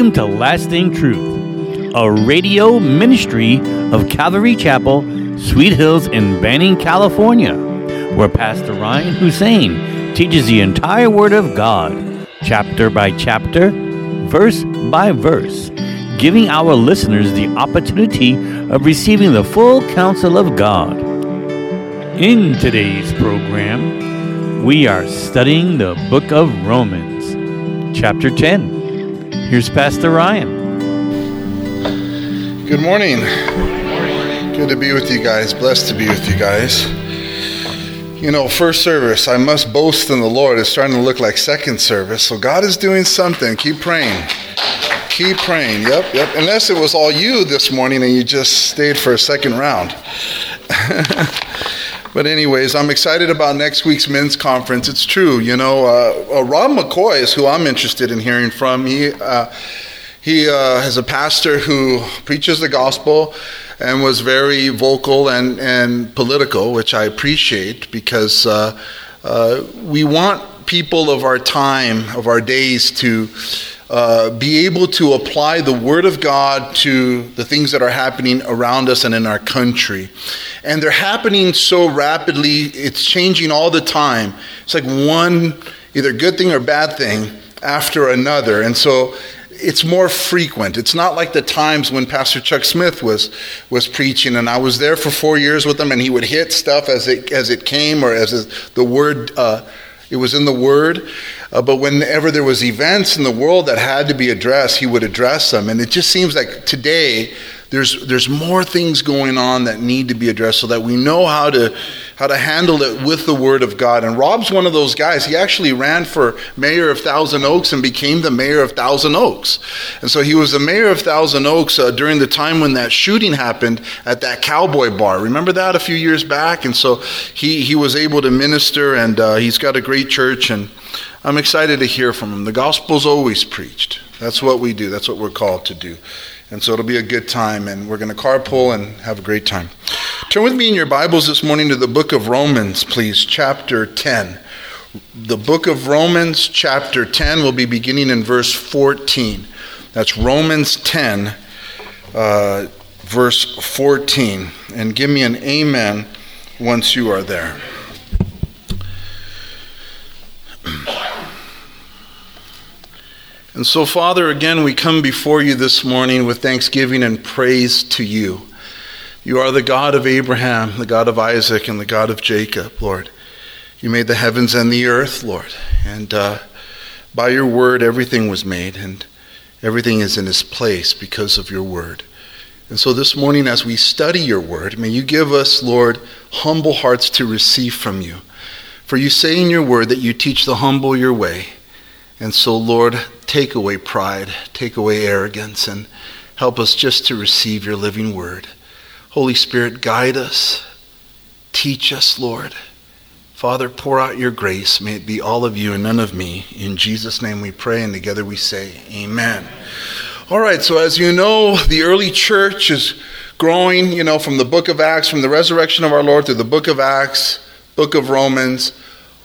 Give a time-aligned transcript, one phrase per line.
[0.00, 3.60] Welcome to Lasting Truth, a radio ministry
[3.92, 5.02] of Calvary Chapel,
[5.38, 7.54] Sweet Hills in Banning, California,
[8.14, 13.70] where Pastor Ryan Hussein teaches the entire Word of God, chapter by chapter,
[14.26, 15.68] verse by verse,
[16.16, 18.36] giving our listeners the opportunity
[18.70, 20.96] of receiving the full counsel of God.
[22.18, 27.34] In today's program, we are studying the book of Romans,
[27.94, 28.79] chapter 10.
[29.32, 30.78] Here's Pastor Ryan.
[32.66, 33.20] Good morning.
[34.56, 35.54] Good to be with you guys.
[35.54, 36.86] Blessed to be with you guys.
[38.20, 40.58] You know, first service, I must boast in the Lord.
[40.58, 42.24] It's starting to look like second service.
[42.24, 43.56] So God is doing something.
[43.56, 44.28] Keep praying.
[45.08, 45.82] Keep praying.
[45.82, 46.28] Yep, yep.
[46.36, 49.94] Unless it was all you this morning and you just stayed for a second round.
[52.12, 54.88] But anyways, I'm excited about next week's men's conference.
[54.88, 55.86] It's true, you know.
[55.86, 58.84] Uh, uh, Rob McCoy is who I'm interested in hearing from.
[58.84, 59.52] He uh,
[60.20, 63.32] he uh, is a pastor who preaches the gospel
[63.78, 68.76] and was very vocal and and political, which I appreciate because uh,
[69.22, 73.28] uh, we want people of our time, of our days, to
[73.90, 78.40] uh, be able to apply the Word of God to the things that are happening
[78.42, 80.08] around us and in our country.
[80.62, 84.32] And they're happening so rapidly, it's changing all the time.
[84.62, 85.60] It's like one
[85.94, 88.62] either good thing or bad thing after another.
[88.62, 89.16] And so
[89.50, 90.78] it's more frequent.
[90.78, 93.34] It's not like the times when Pastor Chuck Smith was
[93.70, 96.52] was preaching, and I was there for four years with him, and he would hit
[96.52, 99.66] stuff as it as it came or as the word uh,
[100.10, 101.08] it was in the Word.
[101.52, 104.86] Uh, but whenever there was events in the world that had to be addressed, he
[104.86, 105.68] would address them.
[105.68, 107.32] And it just seems like today
[107.70, 111.24] there's there's more things going on that need to be addressed so that we know
[111.26, 111.76] how to
[112.16, 114.02] how to handle it with the word of God.
[114.02, 115.24] And Rob's one of those guys.
[115.24, 119.60] He actually ran for mayor of Thousand Oaks and became the mayor of Thousand Oaks.
[120.02, 122.90] And so he was the mayor of Thousand Oaks uh, during the time when that
[122.90, 125.20] shooting happened at that cowboy bar.
[125.20, 126.64] Remember that a few years back?
[126.64, 130.50] And so he he was able to minister, and uh, he's got a great church
[130.50, 130.70] and.
[131.22, 132.44] I'm excited to hear from him.
[132.44, 134.00] The gospel's always preached.
[134.18, 134.88] That's what we do.
[134.88, 135.98] That's what we're called to do.
[136.50, 139.22] And so it'll be a good time, and we're going to carpool and have a
[139.22, 139.68] great time.
[140.30, 143.86] Turn with me in your Bibles this morning to the book of Romans, please, chapter
[143.86, 144.40] 10.
[145.14, 149.46] The book of Romans, chapter 10, will be beginning in verse 14.
[149.92, 151.36] That's Romans 10,
[152.14, 152.66] uh,
[153.02, 154.50] verse 14.
[154.74, 156.06] And give me an amen
[156.58, 157.60] once you are there.
[163.60, 168.02] And so, Father, again, we come before you this morning with thanksgiving and praise to
[168.02, 168.40] you.
[169.22, 172.80] You are the God of Abraham, the God of Isaac, and the God of Jacob,
[172.80, 173.10] Lord.
[173.80, 175.54] You made the heavens and the earth, Lord.
[175.84, 176.38] And uh,
[177.14, 179.04] by your word, everything was made, and
[179.62, 182.02] everything is in its place because of your word.
[182.70, 186.00] And so this morning, as we study your word, may you give us, Lord,
[186.32, 188.22] humble hearts to receive from you.
[188.86, 191.48] For you say in your word that you teach the humble your way.
[192.20, 195.86] And so, Lord, take away pride, take away arrogance, and
[196.36, 198.46] help us just to receive your living word.
[199.10, 200.64] Holy Spirit, guide us,
[201.52, 202.54] teach us, Lord.
[203.32, 204.82] Father, pour out your grace.
[204.82, 206.44] May it be all of you and none of me.
[206.54, 209.48] In Jesus' name we pray, and together we say, Amen.
[210.28, 213.02] All right, so as you know, the early church is
[213.38, 216.34] growing, you know, from the book of Acts, from the resurrection of our Lord through
[216.34, 217.38] the book of Acts,
[217.76, 218.72] book of Romans.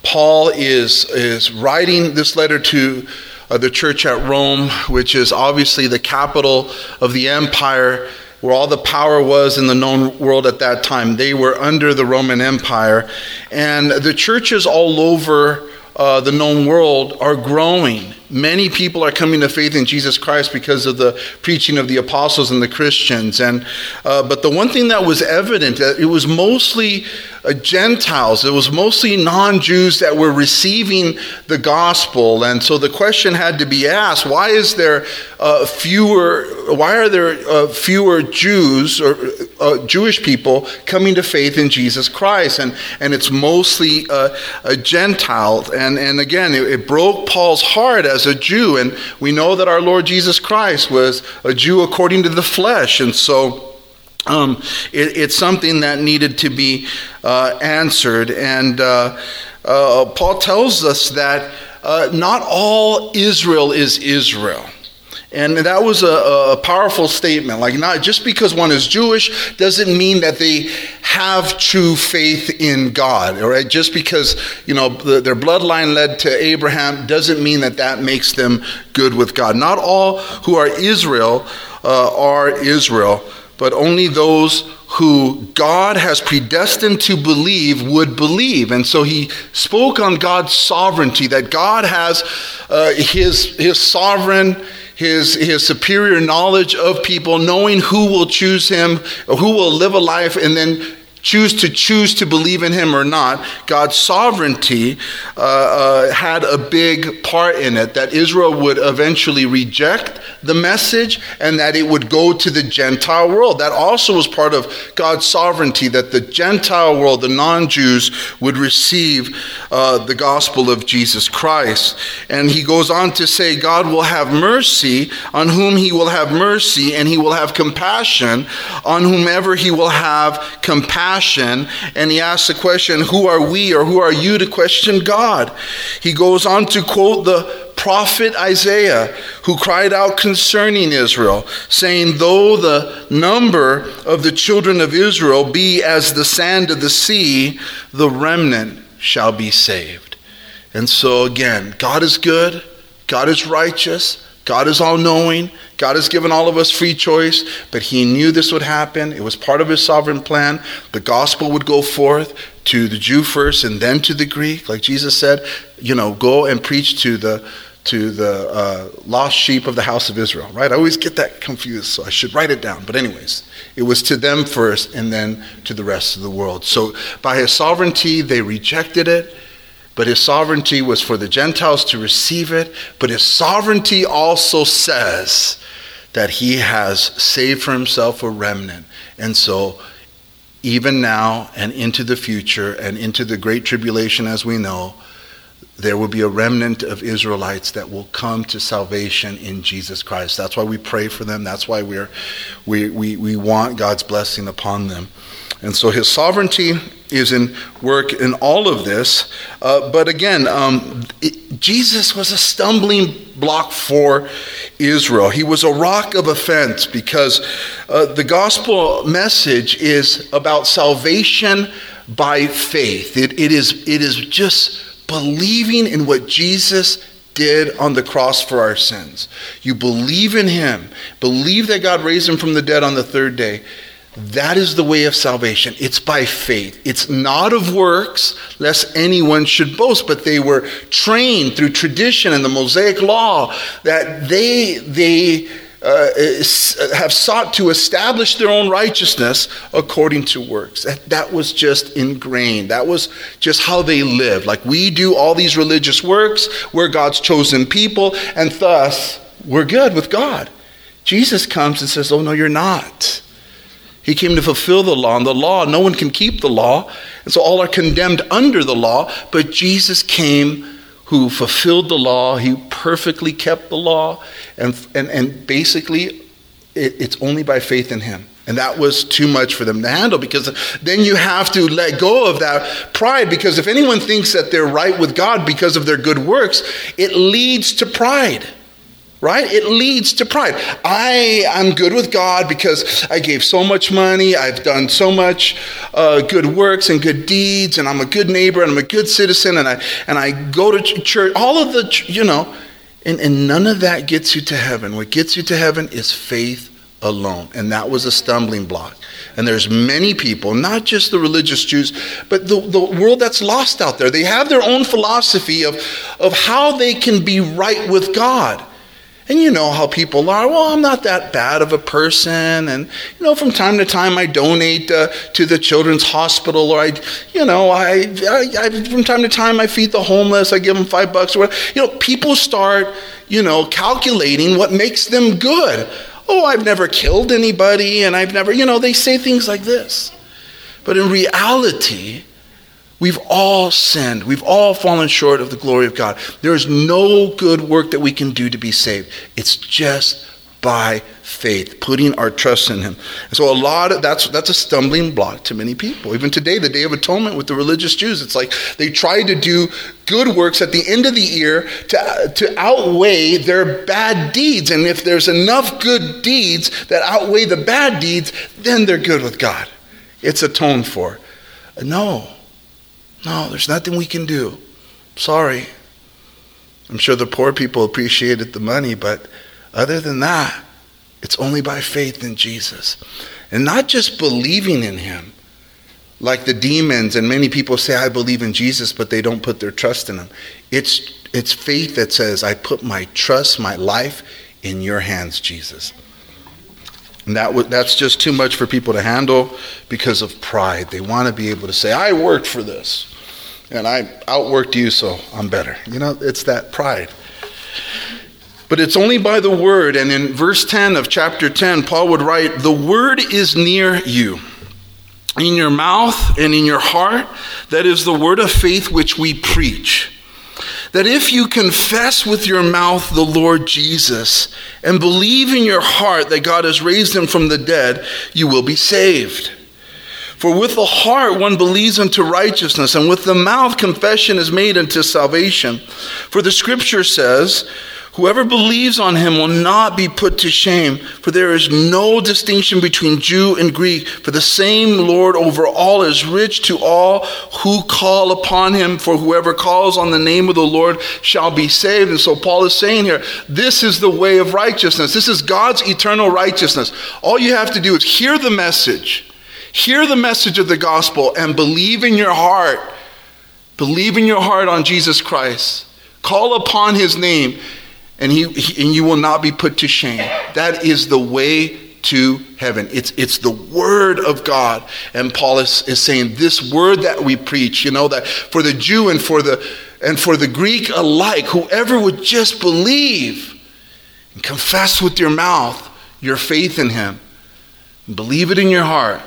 [0.05, 3.07] Paul is, is writing this letter to
[3.49, 6.69] uh, the church at Rome, which is obviously the capital
[7.01, 8.09] of the empire
[8.41, 11.15] where all the power was in the known world at that time.
[11.15, 13.09] They were under the Roman Empire.
[13.51, 18.13] And the churches all over uh, the known world are growing.
[18.29, 21.97] Many people are coming to faith in Jesus Christ because of the preaching of the
[21.97, 23.39] apostles and the Christians.
[23.39, 23.65] And
[24.03, 27.05] uh, but the one thing that was evident, uh, it was mostly
[27.53, 28.43] Gentiles.
[28.45, 32.43] It was mostly non-Jews that were receiving the gospel.
[32.43, 35.05] And so the question had to be asked: Why is there
[35.39, 36.45] uh, fewer?
[36.75, 39.15] Why are there uh, fewer Jews or
[39.59, 42.59] uh, Jewish people coming to faith in Jesus Christ?
[42.59, 45.65] And and it's mostly a Gentile.
[45.73, 48.77] And and again, it, it broke Paul's heart as a Jew.
[48.77, 52.99] And we know that our Lord Jesus Christ was a Jew according to the flesh.
[52.99, 53.64] And so
[54.25, 54.61] um,
[54.91, 56.87] it, it's something that needed to be
[57.23, 58.31] uh, answered.
[58.31, 59.17] And uh,
[59.63, 64.65] uh, Paul tells us that uh, not all Israel is Israel.
[65.31, 67.59] And that was a, a, powerful statement.
[67.59, 70.69] Like, not just because one is Jewish doesn't mean that they
[71.01, 73.41] have true faith in God.
[73.41, 77.75] All right, just because you know the, their bloodline led to Abraham doesn't mean that
[77.77, 78.63] that makes them
[78.93, 79.57] good with God.
[79.57, 81.45] Not all who are Israel
[81.83, 83.21] uh, are Israel,
[83.57, 88.71] but only those who God has predestined to believe would believe.
[88.71, 92.23] And so he spoke on God's sovereignty, that God has
[92.69, 94.63] uh, his, his sovereign,
[94.95, 98.97] his, his superior knowledge of people, knowing who will choose him,
[99.27, 100.95] who will live a life, and then
[101.25, 104.99] choose to choose to believe in him or not, God's sovereignty
[105.35, 107.95] uh, uh, had a big part in it.
[107.95, 113.27] That Israel would eventually reject the message and that it would go to the Gentile
[113.27, 113.57] world.
[113.57, 118.55] That also was part of God's sovereignty, that the Gentile world, the non Jews, would
[118.55, 119.35] receive
[119.71, 121.97] uh, the gospel of Jesus Christ.
[122.29, 126.31] And he goes on to say, God will have mercy on whom he will have
[126.31, 128.45] mercy, and he will have compassion
[128.85, 131.14] on whomever he will have compassion.
[131.95, 135.51] And he asks the question, Who are we or who are you to question God?
[136.01, 139.07] He goes on to quote the prophet Isaiah,
[139.43, 145.83] who cried out concerning Israel, saying, Though the number of the children of Israel be
[145.83, 147.59] as the sand of the sea,
[147.93, 150.17] the remnant shall be saved.
[150.73, 152.63] And so, again, God is good,
[153.07, 155.49] God is righteous, God is all knowing.
[155.77, 159.11] God has given all of us free choice, but He knew this would happen.
[159.11, 160.61] It was part of His sovereign plan.
[160.91, 162.33] The gospel would go forth
[162.65, 164.69] to the Jew first and then to the Greek.
[164.69, 165.45] Like Jesus said,
[165.77, 167.51] you know, go and preach to the
[167.85, 170.71] to the uh, lost sheep of the house of Israel, right?
[170.71, 172.83] I always get that confused, so I should write it down.
[172.83, 173.43] But, anyways,
[173.75, 176.65] it was to them first and then to the rest of the world.
[176.65, 179.35] So, by his sovereignty, they rejected it,
[179.95, 182.73] but his sovereignty was for the Gentiles to receive it.
[182.99, 185.57] But his sovereignty also says
[186.13, 188.85] that he has saved for himself a remnant.
[189.17, 189.79] And so,
[190.63, 194.95] even now and into the future and into the great tribulation as we know,
[195.77, 200.37] there will be a remnant of Israelites that will come to salvation in Jesus Christ.
[200.37, 201.43] That's why we pray for them.
[201.43, 202.09] That's why we're,
[202.65, 205.09] we, we, we want God's blessing upon them.
[205.61, 206.73] And so his sovereignty
[207.09, 209.31] is in work in all of this.
[209.61, 214.29] Uh, but again, um, it, Jesus was a stumbling block for
[214.79, 215.29] Israel.
[215.29, 217.41] He was a rock of offense because
[217.89, 221.71] uh, the gospel message is about salvation
[222.07, 223.17] by faith.
[223.17, 227.03] It, it, is, it is just believing in what Jesus
[227.33, 229.27] did on the cross for our sins.
[229.61, 233.35] You believe in him, believe that God raised him from the dead on the third
[233.35, 233.63] day.
[234.17, 235.75] That is the way of salvation.
[235.77, 236.81] It's by faith.
[236.85, 242.43] It's not of works, lest anyone should boast, but they were trained through tradition and
[242.43, 243.53] the Mosaic law
[243.83, 245.49] that they, they,
[245.85, 246.07] uh,
[246.95, 250.83] have sought to establish their own righteousness according to works.
[250.83, 252.71] That, that was just ingrained.
[252.71, 253.09] That was
[253.39, 254.47] just how they lived.
[254.47, 259.93] Like we do all these religious works, we're God's chosen people, and thus we're good
[259.93, 260.49] with God.
[261.03, 263.21] Jesus comes and says, Oh, no, you're not.
[264.05, 266.91] He came to fulfill the law, and the law, no one can keep the law,
[267.23, 272.37] and so all are condemned under the law, but Jesus came who fulfilled the law.
[272.37, 274.23] He perfectly kept the law.
[274.57, 276.21] And, and, and basically,
[276.73, 278.27] it, it's only by faith in him.
[278.47, 281.99] And that was too much for them to handle because then you have to let
[281.99, 283.29] go of that pride.
[283.29, 286.61] Because if anyone thinks that they're right with God because of their good works,
[286.97, 288.47] it leads to pride
[289.25, 289.51] right?
[289.51, 290.53] It leads to pride.
[290.85, 295.57] I am good with God because I gave so much money, I've done so much
[295.95, 299.07] uh, good works and good deeds, and I'm a good neighbor, and I'm a good
[299.07, 301.33] citizen, and I and I go to church.
[301.35, 302.53] All of the, you know,
[303.03, 304.95] and, and none of that gets you to heaven.
[304.95, 306.69] What gets you to heaven is faith
[307.01, 308.95] alone, and that was a stumbling block.
[309.37, 311.91] And there's many people, not just the religious Jews,
[312.29, 314.11] but the, the world that's lost out there.
[314.11, 315.75] They have their own philosophy of,
[316.19, 318.63] of how they can be right with God.
[319.27, 320.47] And you know how people are.
[320.47, 322.67] Well, I'm not that bad of a person.
[322.67, 322.85] And,
[323.19, 326.93] you know, from time to time I donate uh, to the children's hospital or I,
[327.33, 330.53] you know, I, I, I, from time to time I feed the homeless.
[330.53, 331.59] I give them five bucks or whatever.
[331.73, 332.87] You know, people start,
[333.27, 335.89] you know, calculating what makes them good.
[336.29, 340.11] Oh, I've never killed anybody and I've never, you know, they say things like this.
[340.83, 342.24] But in reality,
[342.99, 344.23] We've all sinned.
[344.23, 346.17] We've all fallen short of the glory of God.
[346.41, 349.11] There is no good work that we can do to be saved.
[349.35, 350.25] It's just
[350.65, 352.95] by faith, putting our trust in Him.
[353.27, 356.15] And so a lot of that's that's a stumbling block to many people.
[356.15, 359.35] Even today, the Day of Atonement with the religious Jews, it's like they try to
[359.35, 359.67] do
[360.07, 364.71] good works at the end of the year to, to outweigh their bad deeds.
[364.71, 369.37] And if there's enough good deeds that outweigh the bad deeds, then they're good with
[369.37, 369.69] God.
[370.23, 371.19] it's atoned for.
[371.83, 372.34] No,
[373.25, 374.57] no, there's nothing we can do.
[375.15, 375.65] Sorry.
[376.89, 379.27] I'm sure the poor people appreciated the money, but
[379.73, 380.63] other than that,
[381.21, 382.97] it's only by faith in Jesus.
[383.51, 385.33] And not just believing in Him,
[386.19, 389.59] like the demons, and many people say, I believe in Jesus, but they don't put
[389.59, 390.29] their trust in Him.
[390.71, 394.21] It's, it's faith that says, I put my trust, my life
[394.61, 395.93] in your hands, Jesus.
[397.25, 399.49] And that w- that's just too much for people to handle
[399.89, 400.91] because of pride.
[400.91, 403.14] They want to be able to say, I worked for this
[403.71, 405.77] and I outworked you, so I'm better.
[405.87, 407.09] You know, it's that pride.
[408.69, 409.95] But it's only by the word.
[409.95, 414.39] And in verse 10 of chapter 10, Paul would write, The word is near you,
[415.37, 417.27] in your mouth and in your heart.
[417.69, 420.11] That is the word of faith which we preach.
[420.93, 426.29] That if you confess with your mouth the Lord Jesus and believe in your heart
[426.29, 429.51] that God has raised him from the dead, you will be saved.
[430.37, 434.77] For with the heart one believes unto righteousness, and with the mouth confession is made
[434.77, 435.79] unto salvation.
[436.29, 437.69] For the scripture says,
[438.15, 442.79] Whoever believes on him will not be put to shame, for there is no distinction
[442.79, 447.25] between Jew and Greek, for the same Lord over all is rich to all
[447.61, 451.67] who call upon him, for whoever calls on the name of the Lord shall be
[451.67, 452.09] saved.
[452.09, 455.13] And so Paul is saying here, this is the way of righteousness.
[455.13, 456.93] This is God's eternal righteousness.
[457.21, 459.29] All you have to do is hear the message,
[459.75, 462.79] hear the message of the gospel, and believe in your heart.
[463.75, 465.85] Believe in your heart on Jesus Christ.
[466.21, 467.59] Call upon his name
[468.17, 470.19] and, he, he, and you will not be put to shame.
[470.53, 472.87] That is the way to heaven.
[472.89, 474.87] It's, it's the word of God.
[475.13, 478.71] And Paul is, is saying this word that we preach, you know, that for the
[478.71, 479.61] Jew and for the,
[480.01, 483.61] and for the Greek alike, whoever would just believe
[484.33, 485.89] and confess with your mouth
[486.21, 487.19] your faith in him,
[488.13, 489.21] believe it in your heart,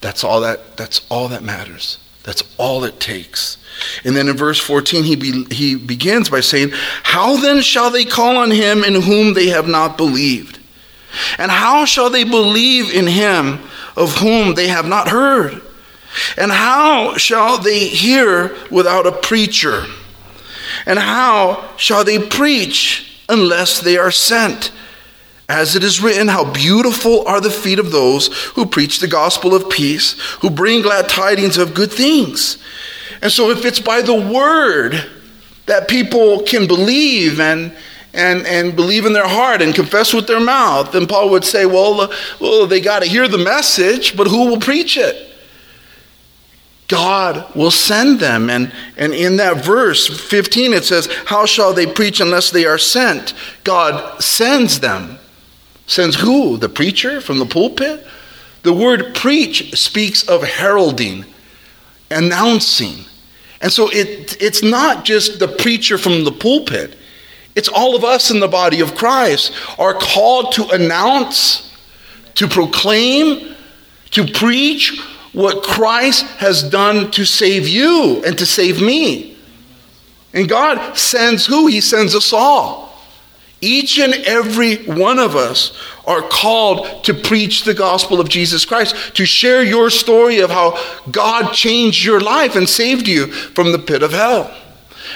[0.00, 1.98] that's all that, that's all that matters.
[2.22, 3.56] That's all it takes.
[4.04, 6.70] And then in verse 14, he, be, he begins by saying,
[7.02, 10.58] How then shall they call on him in whom they have not believed?
[11.38, 13.60] And how shall they believe in him
[13.96, 15.62] of whom they have not heard?
[16.36, 19.84] And how shall they hear without a preacher?
[20.86, 24.70] And how shall they preach unless they are sent?
[25.48, 29.54] As it is written, How beautiful are the feet of those who preach the gospel
[29.54, 32.58] of peace, who bring glad tidings of good things.
[33.22, 35.10] And so, if it's by the word
[35.66, 37.72] that people can believe and
[38.14, 41.66] and, and believe in their heart and confess with their mouth, then Paul would say,
[41.66, 45.28] well, uh, well they got to hear the message, but who will preach it?
[46.88, 48.48] God will send them.
[48.48, 52.78] And, and in that verse 15, it says, How shall they preach unless they are
[52.78, 53.34] sent?
[53.62, 55.17] God sends them.
[55.88, 56.58] Sends who?
[56.58, 58.06] The preacher from the pulpit?
[58.62, 61.24] The word preach speaks of heralding,
[62.10, 63.06] announcing.
[63.60, 66.94] And so it, it's not just the preacher from the pulpit,
[67.56, 71.74] it's all of us in the body of Christ are called to announce,
[72.34, 73.56] to proclaim,
[74.10, 75.02] to preach
[75.32, 79.36] what Christ has done to save you and to save me.
[80.34, 81.66] And God sends who?
[81.66, 82.87] He sends us all.
[83.60, 89.16] Each and every one of us are called to preach the gospel of Jesus Christ,
[89.16, 90.78] to share your story of how
[91.10, 94.54] God changed your life and saved you from the pit of hell.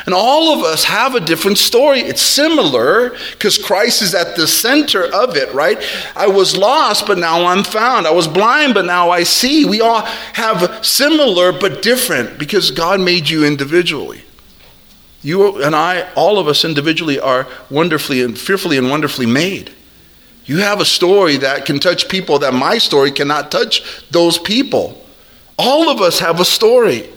[0.07, 2.01] And all of us have a different story.
[2.01, 5.79] It's similar because Christ is at the center of it, right?
[6.17, 8.07] I was lost, but now I'm found.
[8.07, 9.65] I was blind, but now I see.
[9.65, 14.23] We all have similar but different because God made you individually.
[15.23, 19.73] You and I, all of us individually, are wonderfully and fearfully and wonderfully made.
[20.45, 25.01] You have a story that can touch people that my story cannot touch those people.
[25.57, 27.09] All of us have a story.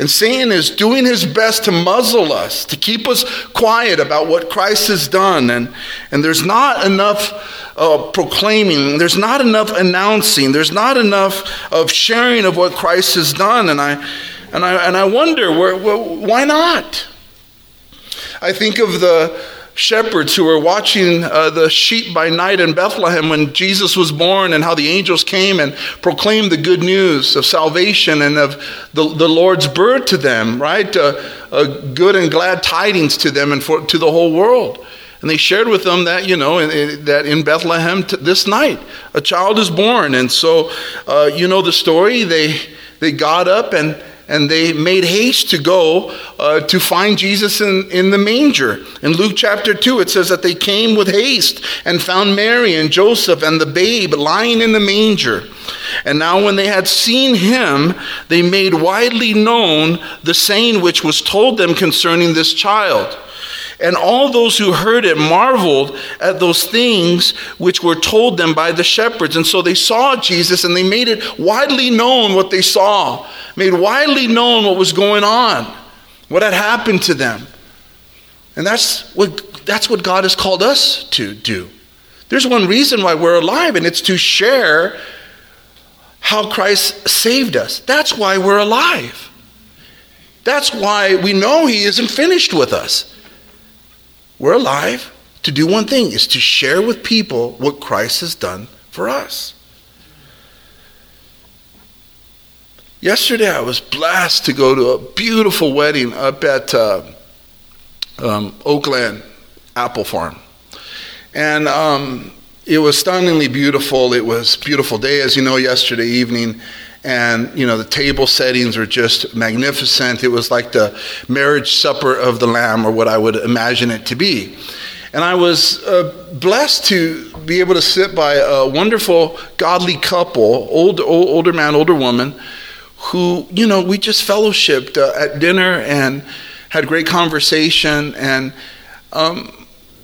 [0.00, 4.48] And Satan is doing his best to muzzle us, to keep us quiet about what
[4.48, 5.50] Christ has done.
[5.50, 5.74] And,
[6.12, 12.44] and there's not enough uh, proclaiming, there's not enough announcing, there's not enough of sharing
[12.44, 13.68] of what Christ has done.
[13.68, 13.94] And I,
[14.52, 17.08] and I, and I wonder, where, why not?
[18.40, 19.42] I think of the
[19.74, 24.52] shepherds who were watching uh, the sheep by night in Bethlehem when Jesus was born
[24.52, 28.52] and how the angels came and proclaimed the good news of salvation and of
[28.92, 30.96] the, the Lord's birth to them, right?
[30.96, 31.14] Uh,
[31.52, 31.64] uh,
[31.94, 34.84] good and glad tidings to them and for, to the whole world.
[35.20, 38.46] And they shared with them that, you know, in, in, that in Bethlehem t- this
[38.46, 38.80] night,
[39.14, 40.14] a child is born.
[40.14, 40.70] And so,
[41.08, 42.22] uh, you know the story.
[42.22, 42.56] They,
[43.00, 47.90] they got up and and they made haste to go uh, to find Jesus in,
[47.90, 48.84] in the manger.
[49.02, 52.90] In Luke chapter 2, it says that they came with haste and found Mary and
[52.90, 55.44] Joseph and the babe lying in the manger.
[56.04, 57.94] And now, when they had seen him,
[58.28, 63.18] they made widely known the saying which was told them concerning this child.
[63.80, 68.72] And all those who heard it marveled at those things which were told them by
[68.72, 69.36] the shepherds.
[69.36, 73.72] And so they saw Jesus and they made it widely known what they saw, made
[73.72, 75.64] widely known what was going on,
[76.28, 77.46] what had happened to them.
[78.56, 81.68] And that's what, that's what God has called us to do.
[82.28, 84.98] There's one reason why we're alive, and it's to share
[86.18, 87.78] how Christ saved us.
[87.80, 89.30] That's why we're alive.
[90.44, 93.14] That's why we know He isn't finished with us.
[94.38, 98.66] We're alive to do one thing is to share with people what Christ has done
[98.90, 99.54] for us.
[103.00, 107.02] Yesterday, I was blessed to go to a beautiful wedding up at uh,
[108.18, 109.22] um, Oak Glen
[109.76, 110.36] Apple Farm.
[111.32, 112.32] And um,
[112.66, 114.12] it was stunningly beautiful.
[114.12, 116.60] It was beautiful day, as you know, yesterday evening.
[117.04, 120.24] And, you know, the table settings were just magnificent.
[120.24, 124.04] It was like the marriage supper of the Lamb, or what I would imagine it
[124.06, 124.56] to be.
[125.12, 130.42] And I was uh, blessed to be able to sit by a wonderful, godly couple,
[130.42, 132.34] old, old, older man, older woman,
[132.98, 136.22] who, you know, we just fellowshipped uh, at dinner and
[136.68, 138.14] had great conversation.
[138.16, 138.52] And
[139.12, 139.57] um,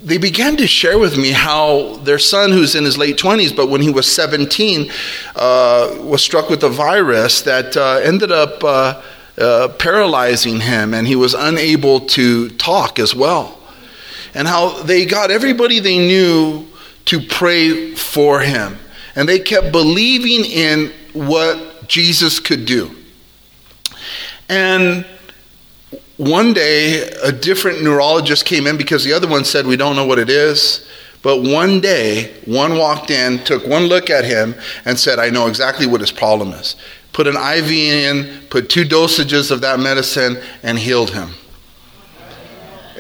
[0.05, 3.71] they began to share with me how their son, who's in his late 20s, but
[3.71, 4.91] when he was 17,
[5.35, 9.03] uh, was struck with a virus that uh, ended up uh,
[9.39, 13.59] uh, paralyzing him, and he was unable to talk as well.
[14.35, 16.67] And how they got everybody they knew
[17.07, 18.77] to pray for him.
[19.17, 22.95] And they kept believing in what Jesus could do.
[24.49, 25.07] And
[26.17, 30.07] one day, a different neurologist came in because the other one said, We don't know
[30.07, 30.87] what it is.
[31.23, 35.47] But one day, one walked in, took one look at him, and said, I know
[35.47, 36.77] exactly what his problem is.
[37.15, 41.31] Put an IV in, put two dosages of that medicine, and healed him.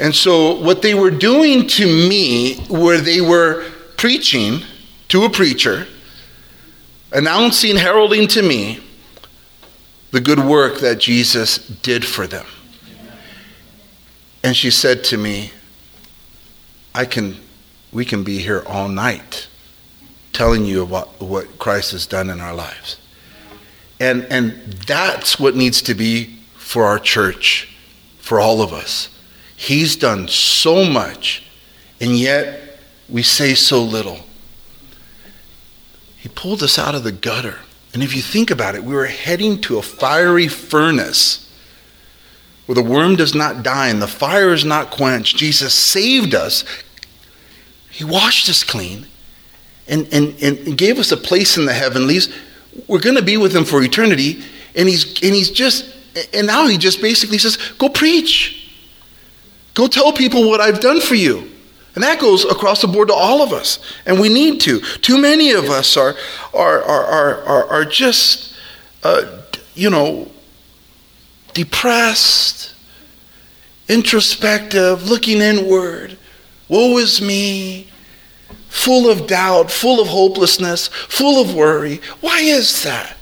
[0.01, 4.63] And so, what they were doing to me, where they were preaching
[5.09, 5.87] to a preacher,
[7.13, 8.81] announcing, heralding to me
[10.11, 12.47] the good work that Jesus did for them.
[14.45, 15.53] And she said to me,
[16.95, 17.39] I can,
[17.91, 19.49] we can be here all night
[20.35, 22.99] telling you about what Christ has done in our lives.
[23.99, 24.53] And, and
[24.87, 27.75] that's what needs to be for our church,
[28.19, 29.09] for all of us.
[29.57, 31.45] He's done so much,
[31.99, 34.19] and yet we say so little.
[36.19, 37.61] He pulled us out of the gutter.
[37.95, 41.44] And if you think about it, we were heading to a fiery furnace
[42.67, 45.37] where the worm does not die and the fire is not quenched.
[45.37, 46.65] Jesus saved us.
[47.91, 49.07] He washed us clean
[49.87, 52.35] and, and, and gave us a place in the heavenlies.
[52.89, 54.43] We're going to be with him for eternity.
[54.75, 55.95] And he's, and he's just,
[56.33, 58.73] and now he just basically says, go preach.
[59.75, 61.51] Go tell people what I've done for you.
[61.95, 63.79] And that goes across the board to all of us.
[64.07, 64.81] And we need to.
[64.81, 66.15] Too many of us are,
[66.53, 68.55] are, are, are, are, are just,
[69.05, 69.43] uh,
[69.75, 70.29] you know,
[71.55, 72.75] depressed,
[73.89, 76.19] introspective, looking inward.
[76.69, 77.89] Woe is me,
[78.69, 82.01] full of doubt, full of hopelessness, full of worry.
[82.21, 83.17] Why is that?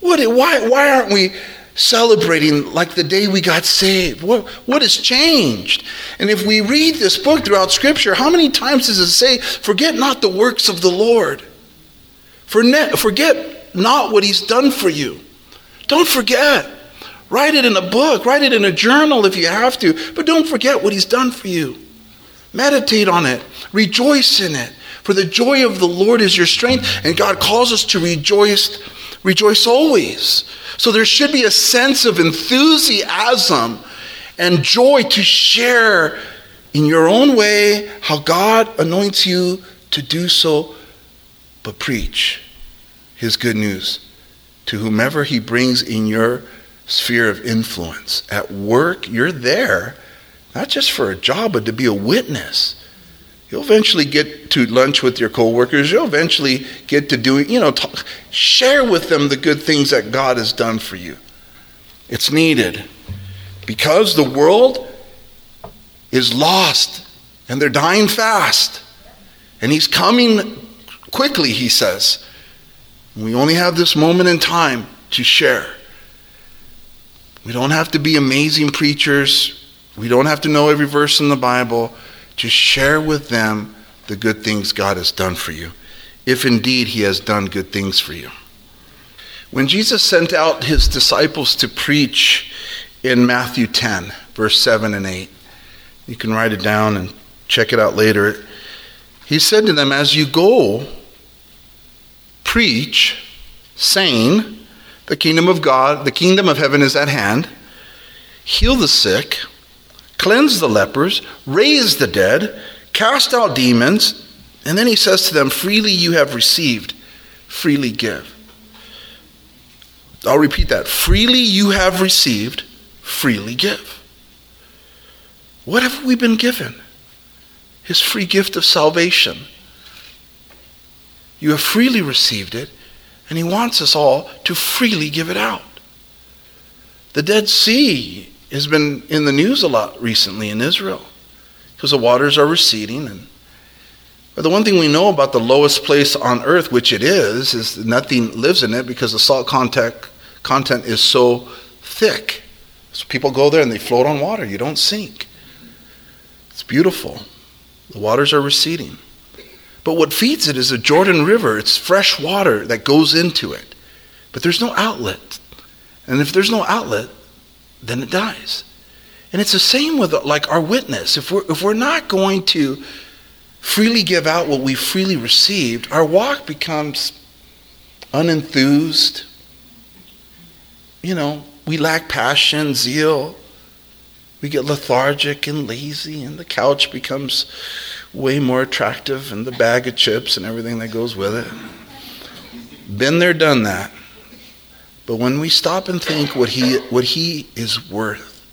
[0.00, 1.34] What, why, why aren't we
[1.74, 4.22] celebrating like the day we got saved?
[4.22, 5.84] What, what has changed?
[6.18, 9.94] And if we read this book throughout Scripture, how many times does it say, Forget
[9.94, 11.42] not the works of the Lord?
[12.46, 15.20] Forget not what He's done for you.
[15.86, 16.77] Don't forget.
[17.30, 20.26] Write it in a book, write it in a journal if you have to, but
[20.26, 21.76] don't forget what He's done for you.
[22.52, 24.72] Meditate on it, rejoice in it.
[25.02, 28.78] For the joy of the Lord is your strength, and God calls us to rejoice,
[29.22, 30.44] rejoice always.
[30.76, 33.78] So there should be a sense of enthusiasm
[34.38, 36.18] and joy to share
[36.74, 40.74] in your own way how God anoints you to do so,
[41.62, 42.42] but preach
[43.16, 44.06] His good news
[44.66, 46.42] to whomever He brings in your
[46.88, 48.24] sphere of influence.
[48.30, 49.94] At work, you're there
[50.54, 52.74] not just for a job, but to be a witness.
[53.48, 55.92] You'll eventually get to lunch with your coworkers.
[55.92, 60.10] You'll eventually get to do, you know, talk, share with them the good things that
[60.10, 61.16] God has done for you.
[62.08, 62.84] It's needed
[63.66, 64.86] because the world
[66.10, 67.06] is lost
[67.48, 68.82] and they're dying fast.
[69.60, 70.68] And He's coming
[71.10, 72.24] quickly, He says.
[73.16, 75.66] We only have this moment in time to share.
[77.44, 79.64] We don't have to be amazing preachers.
[79.96, 81.94] We don't have to know every verse in the Bible.
[82.36, 83.74] Just share with them
[84.06, 85.72] the good things God has done for you,
[86.26, 88.30] if indeed He has done good things for you.
[89.50, 92.52] When Jesus sent out his disciples to preach
[93.02, 95.30] in Matthew 10, verse 7 and 8,
[96.06, 97.14] you can write it down and
[97.48, 98.44] check it out later.
[99.24, 100.86] He said to them, As you go,
[102.44, 103.22] preach,
[103.74, 104.57] saying,
[105.08, 107.48] The kingdom of God, the kingdom of heaven is at hand.
[108.44, 109.38] Heal the sick,
[110.18, 114.26] cleanse the lepers, raise the dead, cast out demons.
[114.66, 116.92] And then he says to them, Freely you have received,
[117.46, 118.34] freely give.
[120.26, 120.86] I'll repeat that.
[120.86, 122.62] Freely you have received,
[123.00, 124.02] freely give.
[125.64, 126.74] What have we been given?
[127.82, 129.38] His free gift of salvation.
[131.40, 132.68] You have freely received it,
[133.28, 135.62] and He wants us all to freely give it out.
[137.12, 141.02] The Dead Sea has been in the news a lot recently in Israel
[141.76, 143.26] because the waters are receding and
[144.38, 147.54] but the one thing we know about the lowest place on earth, which it is,
[147.54, 149.96] is nothing lives in it because the salt content,
[150.44, 151.48] content is so
[151.80, 152.44] thick.
[152.92, 154.44] So people go there and they float on water.
[154.44, 155.26] You don't sink.
[156.50, 157.22] It's beautiful.
[157.90, 158.98] The waters are receding.
[159.84, 161.58] But what feeds it is a Jordan River.
[161.58, 163.74] It's fresh water that goes into it.
[164.32, 165.38] But there's no outlet.
[166.06, 167.08] And if there's no outlet,
[167.82, 168.64] then it dies.
[169.32, 171.16] And it's the same with like our witness.
[171.16, 172.82] If we're, if we're not going to
[173.60, 177.12] freely give out what we freely received, our walk becomes
[178.12, 179.24] unenthused.
[181.02, 183.36] You know, we lack passion, zeal.
[184.40, 187.50] We get lethargic and lazy, and the couch becomes
[188.14, 192.98] way more attractive, and the bag of chips and everything that goes with it.
[192.98, 193.90] Been there, done that.
[195.06, 198.46] But when we stop and think what he, what he is worth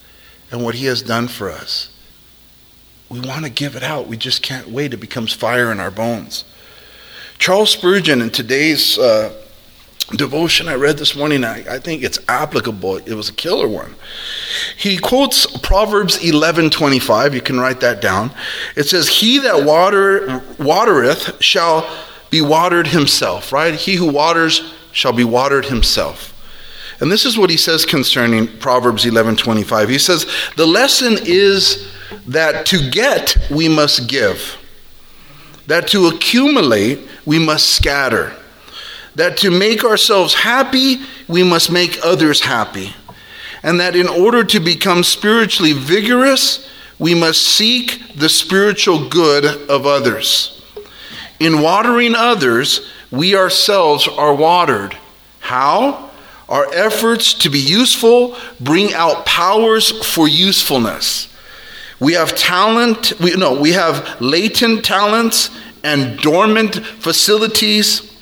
[0.51, 1.89] and what he has done for us,
[3.09, 4.07] we want to give it out.
[4.07, 4.93] We just can't wait.
[4.93, 6.43] It becomes fire in our bones.
[7.37, 9.33] Charles Spurgeon, in today's uh,
[10.11, 12.97] devotion I read this morning, I, I think it's applicable.
[12.97, 13.95] It was a killer one.
[14.77, 17.33] He quotes Proverbs 11:25.
[17.33, 18.31] You can write that down.
[18.75, 21.89] It says, "He that water, watereth shall
[22.29, 23.73] be watered himself." Right?
[23.73, 26.33] He who waters shall be watered himself.
[26.99, 29.89] And this is what he says concerning Proverbs 11:25.
[29.89, 31.87] He says, "The lesson is
[32.27, 34.57] that to get we must give,
[35.67, 38.33] that to accumulate we must scatter,
[39.15, 42.93] that to make ourselves happy we must make others happy,
[43.63, 49.85] and that in order to become spiritually vigorous we must seek the spiritual good of
[49.85, 50.61] others.
[51.39, 54.97] In watering others, we ourselves are watered.
[55.39, 56.09] How?
[56.47, 61.27] Our efforts to be useful bring out powers for usefulness.
[61.99, 65.49] We have talent, we no, we have latent talents
[65.83, 68.14] and dormant facilities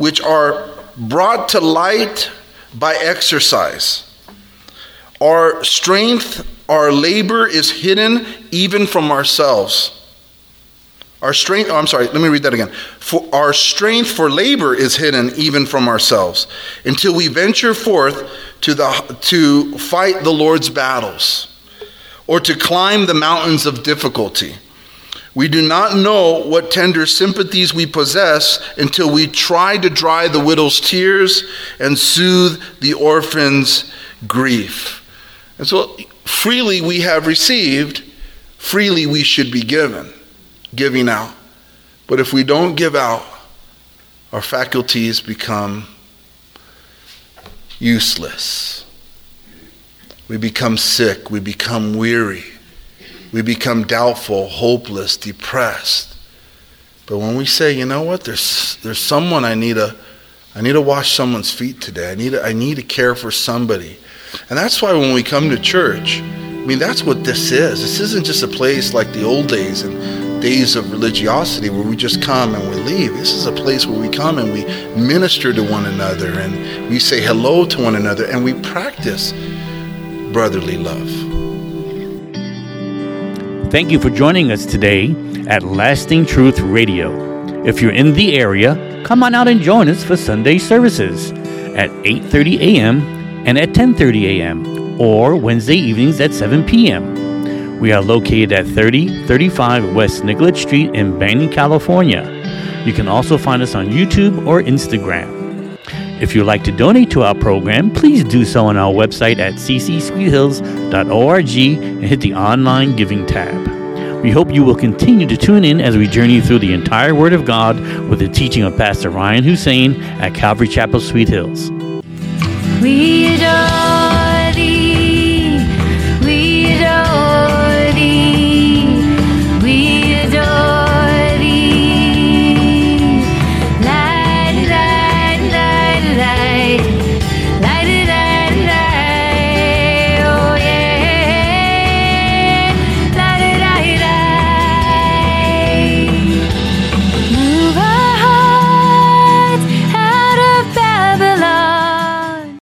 [0.00, 2.30] which are brought to light
[2.74, 4.10] by exercise.
[5.20, 9.94] Our strength, our labor is hidden even from ourselves.
[11.20, 12.70] Our strength, oh, I'm sorry, let me read that again.
[12.98, 16.46] For our strength for labor is hidden even from ourselves
[16.86, 18.26] until we venture forth
[18.62, 21.54] to, the, to fight the Lord's battles
[22.26, 24.54] or to climb the mountains of difficulty.
[25.34, 30.40] We do not know what tender sympathies we possess until we try to dry the
[30.40, 31.44] widow's tears
[31.78, 33.92] and soothe the orphan's
[34.26, 35.06] grief.
[35.58, 38.02] And so, freely we have received,
[38.58, 40.12] freely we should be given,
[40.74, 41.34] giving out.
[42.08, 43.24] But if we don't give out,
[44.32, 45.86] our faculties become
[47.78, 48.84] useless.
[50.28, 51.30] We become sick.
[51.30, 52.44] We become weary.
[53.32, 56.16] We become doubtful, hopeless, depressed.
[57.06, 59.96] But when we say, you know what, there's, there's someone I need to,
[60.54, 62.10] I need to wash someone's feet today.
[62.10, 63.98] I need, to, I need to care for somebody.
[64.48, 67.80] And that's why when we come to church, I mean, that's what this is.
[67.80, 71.96] This isn't just a place like the old days and days of religiosity where we
[71.96, 73.12] just come and we leave.
[73.14, 74.64] This is a place where we come and we
[75.00, 79.32] minister to one another and we say hello to one another and we practice
[80.32, 81.29] brotherly love.
[83.70, 85.14] Thank you for joining us today
[85.46, 87.64] at Lasting Truth Radio.
[87.64, 91.30] If you're in the area, come on out and join us for Sunday services
[91.78, 93.00] at 8:30 a.m.
[93.46, 95.00] and at 10:30 a.m.
[95.00, 97.78] or Wednesday evenings at 7 p.m.
[97.78, 102.26] We are located at 3035 West Nicollet Street in Banning, California.
[102.84, 105.39] You can also find us on YouTube or Instagram.
[106.20, 109.54] If you'd like to donate to our program, please do so on our website at
[109.54, 114.22] ccsweethills.org and hit the online giving tab.
[114.22, 117.32] We hope you will continue to tune in as we journey through the entire Word
[117.32, 117.80] of God
[118.10, 121.70] with the teaching of Pastor Ryan Hussein at Calvary Chapel, Sweet Hills.
[122.82, 124.09] We adore